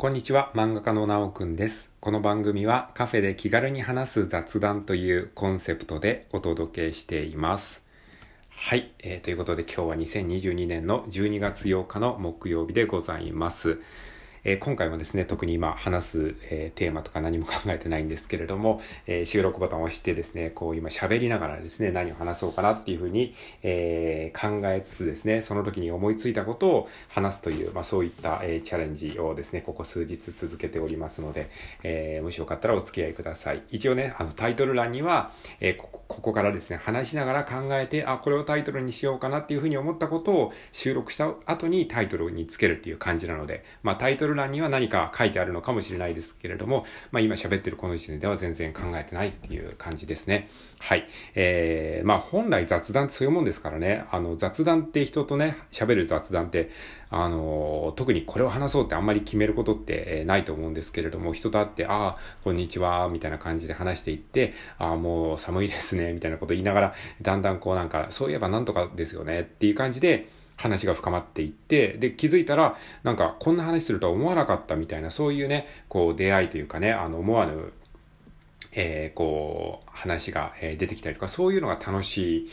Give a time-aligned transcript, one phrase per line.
[0.00, 1.90] こんにちは、漫画家のなおくんです。
[2.00, 7.82] この番組はカフェで気軽に話す雑談というコンセプトでお届けしています。
[8.48, 13.82] はい、えー、ということで今日は2022年の12月8日の木曜日でございます。
[14.44, 31.50] えー、今回もですね、特に今話す、えー、テーマとか何も考えてないんですけれども、えー、収録ボタンを押してですね、こう今喋りながらですね、何を話そうかなっていうふうに、え考えつつですね、その時に思いついたことを話すという、まあそういった、えチャレンジをですね、ここ数日続けておりますので、
[31.82, 33.62] えもしよかったらお付き合いください。
[33.70, 50.48] 一応ね、あのタイトル欄には、えここここからですね、話しながら考えて、あ、これをタイトルにしようかなっていうふうに思ったことを収録した後にタイトルにつけるっていう感じなので、まあタイトル欄には何か書いてあるのかもしれないですけれども、まあ今喋ってるこの時点では全然考えてないっていう感じですね。
[50.80, 51.08] はい。
[51.36, 56.70] えー、まあ本来雑談そういうもんですからね、あの雑談って人とね、喋る雑談って、
[57.10, 70.28] あの、特にこれを話そうってあんまり決めることってないと思うんですけれども、人と会って、ああ、こんにちは、みたいな感じで話していって、ああ、もう寒いですね、ねみたいなこと言いながら、だんだんこうなんか、そういえばなんとかですよね、っていう感じで、
[70.60, 77.72] 話が深まっていって、で、気づいたら、なんか、こんな話するとは思わなかったみたいな、そういうね、こう、出会いというかね、あの、思わぬ、
[78.72, 82.50] えー、こう、話が、え、出てきたりとか、そういうのが楽しい、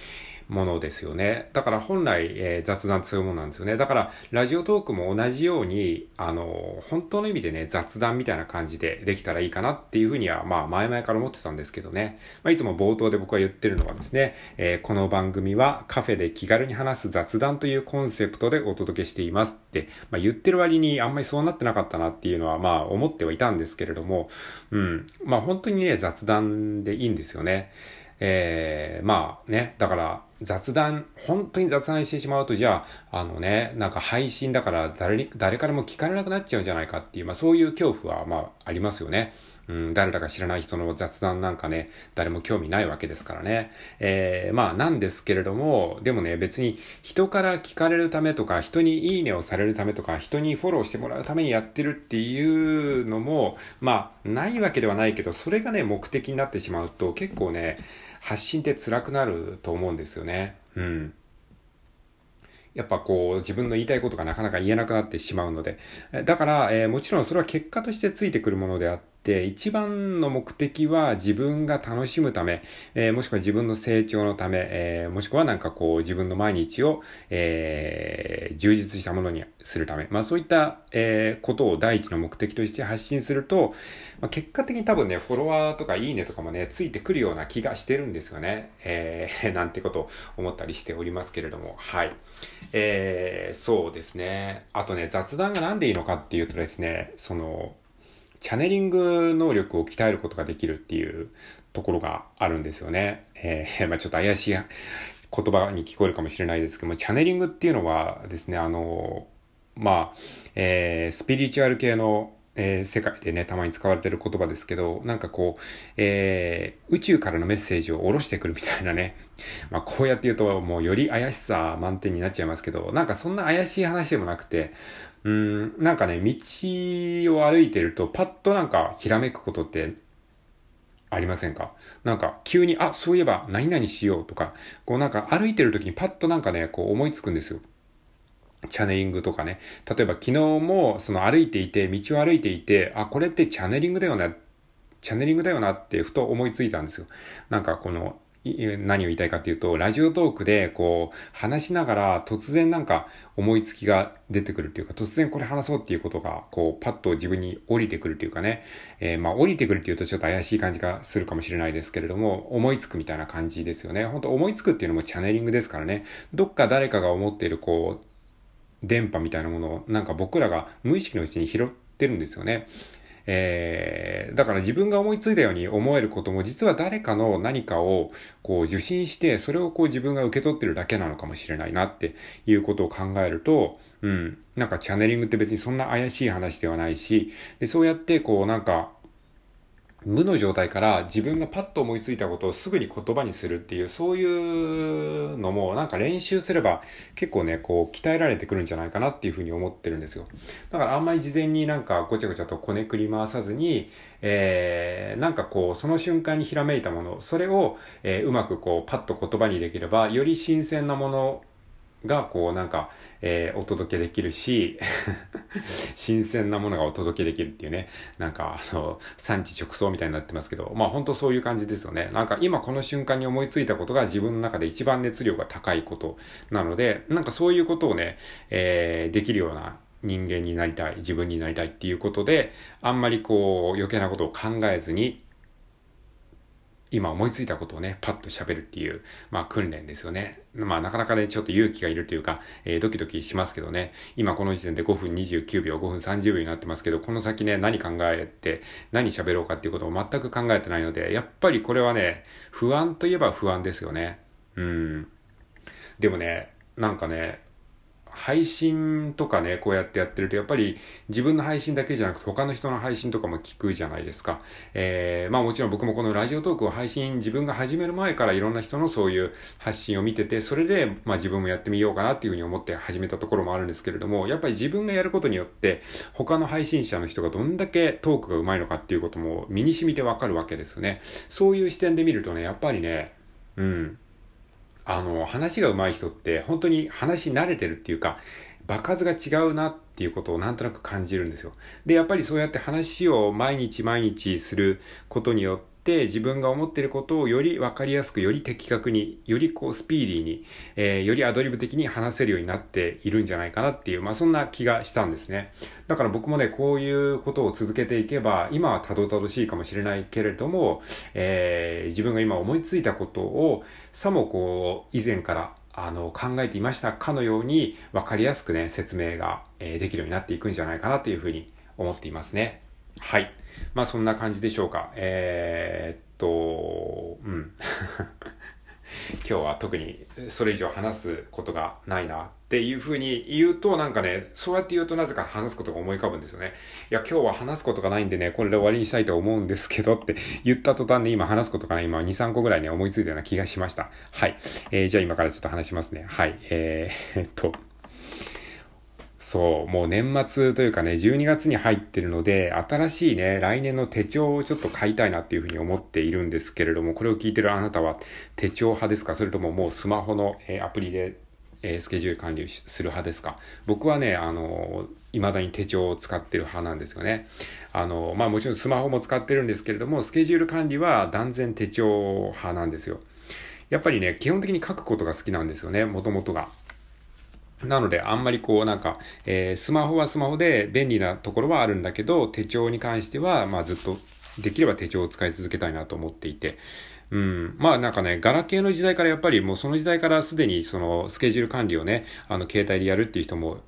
[0.50, 1.50] ものですよね。
[1.54, 3.76] だから本来、えー、雑談強いものなんですよね。
[3.76, 12.20] だから、ラジオトークも同じように、あの、本当の意味でね、雑談みたいな感じでできたらいいかなっていうふうには、まあ、前々から思ってたんですけどね。
[12.44, 24.30] まあ、いつも冒頭で僕は言ってるのはですね、えー、この番組はカフェで気軽に話す雑談というコンセプトでお届けしていますって、まあ、言ってる割にあんまりそうなってなかったなっていうのは、まあ、思ってはいたんですけれども、
[24.72, 25.06] うん。
[25.26, 27.72] まあ、本当にね、雑談でいいんですよね。
[28.20, 39.34] えー、まあね、だから雑談、本当に雑談してしまうと、じゃあ、あのね、なんか配信だから誰に、誰からも聞かれなくなっちゃうんじゃないかっていう、まあそういう恐怖は、まあありますよね。
[39.68, 43.72] うん、誰だか知らない人の雑談なんかね、誰も興味ないわけですからね。
[44.00, 57.78] えー、まあなんですけれども、でもね、別に人から聞かれるためとか、人にいいねをされるためとか、人にフォローしてもらうためにやってるっていうのも、まあ、ないわけではないけど、それがね、目的になってしまうと、結構ね、
[58.28, 60.58] 発信って辛くなると思うんですよね。
[60.76, 61.14] うん。
[62.74, 65.80] やっぱこう自分の言いたいことがなかなか言えなくなってしまうので。
[66.26, 72.62] だから、えー、もちろんそれは結果としてついてくるものであって、一番の目的は自分が楽しむため、
[72.96, 83.74] えー、もしくは自分の成長のため、えー、もしくはなんかこう自分の毎日を、えー、充実したものにするため、まあそういった、えー、ことを第一の目的として発信すると、
[84.20, 88.72] まあ、結果的に多分ね、フォロワーとかいいねとかもね、ついてくるような気がしてるんですよね。
[88.84, 92.14] えー、 なんてことを思ったりしておりますけれども、はい。
[92.74, 94.66] えー、そうですね。
[94.74, 97.76] あとね、雑談がなんでいいのかっていうとですね、その、
[98.40, 101.30] チャネリング能力を鍛えることができるっていう
[101.74, 103.26] ところがあるんですよね。
[103.36, 104.66] えー、 まあちょっと怪しい言
[105.32, 109.28] 葉に聞こえるかもしれないですけども、チャネリングっていうのはですね、あの、
[109.76, 110.18] まあ、
[110.56, 115.62] えー、スピリチュアル系のえー、世界でね、たまに使われてる言葉ですけど、なんかこう、
[115.96, 119.16] えー、宇宙からのメッセージを下ろしてくるみたいなね。
[119.70, 124.74] まあ、こうやって言うと、もうより怪しさ満点になっちゃいますけど、なんかそんな怪しい話でもなくて、
[125.28, 129.96] うん、なんかね、道を歩いてると、パッとなんか、ひらめくことって
[131.10, 131.74] ありませんか？
[132.06, 134.54] なんか、急に、あ、そういえば、何々しようとか、
[134.86, 137.60] こうなんか、歩いてる時にパッとなんかね、こう思いつくんですよ。
[138.70, 139.60] チャネリングとかね。
[139.86, 144.34] 例えば昨日も、その歩いていて、道を歩いていて、あ、これってチャネリングだよな、
[145.02, 147.06] チャネリングだよなってふと思いついたんですよ。
[147.50, 158.64] なんかこの、何を言いたいかっていうと、ラジオトークでこう話しながら突然なんか思いつきが出てくるっていうか、突然これ話そうっていうことがこうパッと自分に降りてくるっていうかね、
[159.00, 164.06] えー、まあ降りてくるっていうとちょっと怪しい感じがするかもしれないですけれども、思いつくみたいな感じですよね。
[164.06, 168.06] 本当思いつくっていうのもチャネリングですからね、どっか誰かが思っているこう、
[168.84, 172.68] 電波みたいなものをなんか僕らが無意識のうちに拾ってるんですよね。
[173.28, 178.10] えー、だから自分が思いついたように思えることも実は誰かの何かを
[178.42, 182.16] こう受信して、それをこう自分が受け取ってるだけなのかもしれないなって
[182.46, 188.92] いうことを考えると、うん、なんかチャネリングって別にそんな怪しい話ではないし、でそうやってこうなんか
[190.08, 196.82] 無の状態から自分がパッと思いついたことをすぐに言葉にするっていう、そういうのもなんか練習すれば
[197.14, 200.24] 結構ね、こう鍛えられてくるんじゃないかなっていうふうに思ってるんですよ。
[200.70, 211.42] だからあんまり事前になんかごちゃごちゃとこねくり回さずに、えー、なんかこうその瞬間にひらめいたもの、それを、えー、うまくこうパッと言葉にできれば、より新鮮なもの
[212.06, 212.90] がこうなんか、
[213.22, 214.80] えー、お届けできるし
[215.96, 222.10] 新鮮なものがお届けできるっていうね、なんか、あの、産地直送みたいになってますけど、まあ本当そういう感じですよね。
[222.14, 226.18] なんか今この瞬間に思いついたことが自分の中で一番熱量が高いこと
[226.52, 228.18] なので、なんかそういうことをね、
[228.50, 235.22] えー、できるような人間になりたい、自分になりたいっていうことで、あんまりこう余計なことを考えずに、
[236.92, 240.42] 今思いついたことをね、パッと喋るっていう、まあ訓練ですよね。
[240.54, 248.62] まあなかなかね、ちょっと勇気がいるというか、えー、ドキドキしますけどね、今この時点で5分29秒、5分30秒になってますけど、この先ね、何考えて、
[248.92, 254.20] 何喋ろうかっていうことを全く考えてないので、やっぱりこれはね、不安といえば不安ですよね。
[254.56, 255.08] うん。
[256.00, 257.42] でもね、なんかね、
[258.18, 260.78] 配信とかね、こうやってやってると、やっぱり
[261.08, 264.40] 自分の配信だけじゃなくて他の人の配信とかも聞くじゃないですか。
[264.74, 275.82] えー、まあもちろん僕もこのラジオトークを配信自分が始める前からいろんな人のそういう発信を見てて、それでまあ自分もやってみようかなっていうふうに思って始めたところもあるんですけれども、やっぱり自分がやることによって
[276.14, 281.00] 他の配信者の人がどんだけトークが上手いのかっていうことも身に染みてわかるわけですよね。
[281.30, 283.14] そういう視点で見るとね、やっぱりね、
[283.58, 283.98] うん、
[284.90, 288.18] あの、話が上手い人って本当に話慣れてるっていうか、
[288.68, 291.52] 場数が違うなっていうことをなんとなく感じるんですよ。
[291.86, 294.80] で、やっぱりそうやって話を毎日毎日する
[295.10, 300.46] ことによって、自分が思っていることをより分かりやすく、より的確に、よりこうスピーディーに、
[300.76, 305.54] えー、よりアドリブ的に話せるようになっているんじゃないかなっていう、まあそんな気がしたんですね。
[305.88, 310.82] だから僕もね、こういうことを続けていけば、今はたどたどしいかもしれないけれども、
[311.14, 313.64] えー、自分が今思いついたことを、
[313.94, 321.46] さもこう、以前からあの、考えていましたかのように、わかりやすくね、説明が、えー、できるようになっていくんじゃないかなというふうに
[321.78, 322.64] 思っていますね。
[323.00, 323.32] はい。
[323.74, 324.92] まあそんな感じでしょうか。
[324.96, 327.52] えー、っと、うん。
[329.28, 336.54] 今日は特にそれ以上話すことがないなっていうふうに言うとなんかね、そうやって言うとなぜか話すことが思い浮かぶんですよね。
[336.90, 343.92] いや、今日は話すことがないんでね、これで終わりにしたいと思うんですけどって言った途端に今話すことがね、今2、3個ぐらいね、思いついたような気がしました。
[344.12, 344.38] はい。
[344.72, 346.06] えー、じゃあ今からちょっと話しますね。
[346.08, 346.40] はい。
[346.50, 347.54] えー、っと、
[349.30, 357.98] そう、もう年末というかね、12月に入ってるので、新しいね、来年の手帳をちょっと買いたいなっていうふうに思っているんですけれども、これを聞いてるあなたは
[358.38, 359.16] 手帳派ですか？
[359.16, 361.18] それとももうスマホの、えー、アプリで、
[361.62, 363.36] えー、スケジュール管理する派ですか？
[363.66, 367.28] 僕はね、あの未だに手帳を使ってる派なんですよね。
[367.74, 373.02] あの、まあもちろんスマホも使ってるんですけれども、スケジュール管理は断然手帳派なんですよ。
[373.70, 376.48] やっぱりね、基本的に書くことが好きなんですよね、もともとが。
[377.64, 383.98] なので、あんまりこうなんか、えー、スマホはスマホで便利なところはあるんだけど、手帳に関しては、まあずっと、
[384.40, 386.58] できれば手帳を使い続けたいなと思っていて、
[387.10, 387.56] うん。
[387.58, 393.60] まあなんかね、ガラケーの時代からやっぱりもうその時代からすでにそのスケジュール管理をね、あの携帯でやるっていう人も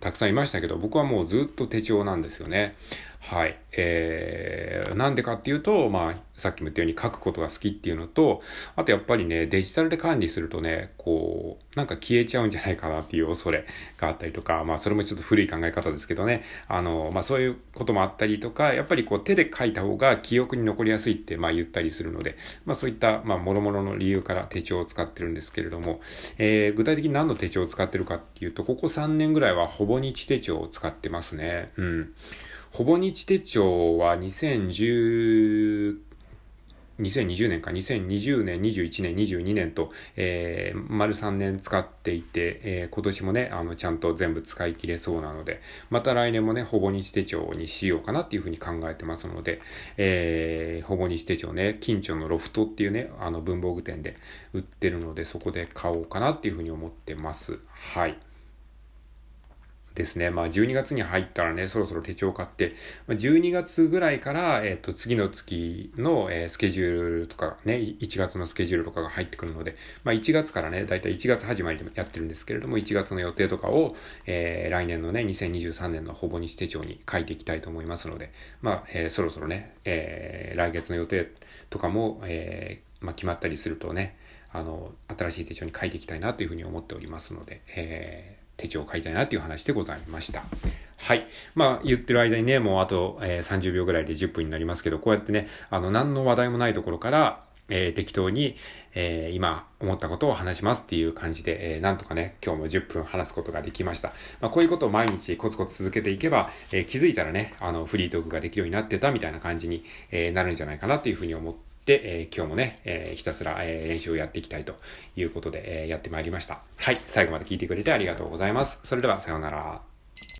[0.00, 2.76] たくさんいましたけど、僕はもうずっと手帳なんですよね。
[3.24, 3.56] はい。
[3.76, 8.42] えー、なんでかっていうと、まあ、さっきも言ったように書くことが好きっていうのと、
[8.74, 13.64] あとやっぱりね、デジタルで管理するとね、こう、なんか消えちゃうんじゃないかなっていう恐れ
[13.96, 26.00] があったりとか、まあ、それもちょっと古い考え方ですけどね、あの、まあ、そういうこともあったりとか、やっぱりこう、手で書いた方が記憶に残りやすいって、まあ、言ったりするので、まあ、そういった、まあ、諸々の理由から手帳を使ってるんですけれども、
[26.38, 31.70] えー、具体的に何の手帳を使ってるかっていうと、ここ3年ぐらいはほぼ日手帳を使ってますね。
[31.76, 32.12] うん。
[32.72, 35.98] ほぼ日手帳は2010、
[37.00, 49.60] 2020年か、2020年、21年、22年と、えー、丸3年使っていて、えー、今年もね、あの、ちゃんと全部使い切れそうなので、また来年もね、ほぼ日手帳にしようかなっていうふうに考えてますので、
[49.98, 54.14] えー、ほぼ日手帳ね、近所のロフトっていうね、あの、文房具店で
[54.54, 57.58] 売ってるので、そこで買おうかなっていうふうに思ってます。
[57.68, 58.16] はい。
[59.94, 60.30] ですね。
[60.30, 62.74] まあ12月に入ったらね、そろそろ手帳買って、
[63.06, 73.94] まあ、12月ぐらいから、えっ、ー、と、次の月の、えー、スケジュールとかね、1月のスケジュールとかが入ってくるので、まあ1月からね、だいたい1月始まりでやってるんですけれども、1月の予定とかを、
[74.26, 78.32] えー、来年のね、2023年のほぼ日手帳に書いていきたいと思いますので、
[78.62, 81.30] まあ、えー、そろそろね、えー、来月の予定
[81.68, 84.16] とかも、えー、まあ決まったりするとね、
[84.52, 90.44] あの、新しい手帳に書いていきたいなというふうに思っておりますので、えー手帳を買いたいなっていう話でございました。
[90.96, 91.26] はい。
[91.54, 98.56] まあ、言ってる間にね、もうあと、えー、30秒ぐらいで10分になりますけど、こうやってね、あの、何の話題もないところから、えー、適当に、
[98.94, 104.12] えー、今思ったことを話しますっていう感じで、えー、なんとかね、今日も10分話すことができました。
[104.40, 114.76] まあ、こういうことを毎日コツコツ続けていけば、え、気づいたらね、あの、フリートークができるようになってたみたいな感じに、え、なるんじゃないかなっていうふうに思って、で、えー、今日もね、えー、ひたすら、えー、練習をやっていきたいと
[115.16, 116.62] いうことで、え、やってまいりました。
[116.76, 117.00] はい。
[117.06, 118.78] 最後まで聞いてくれてありがとうございます。
[118.84, 119.91] それでは、さようなら。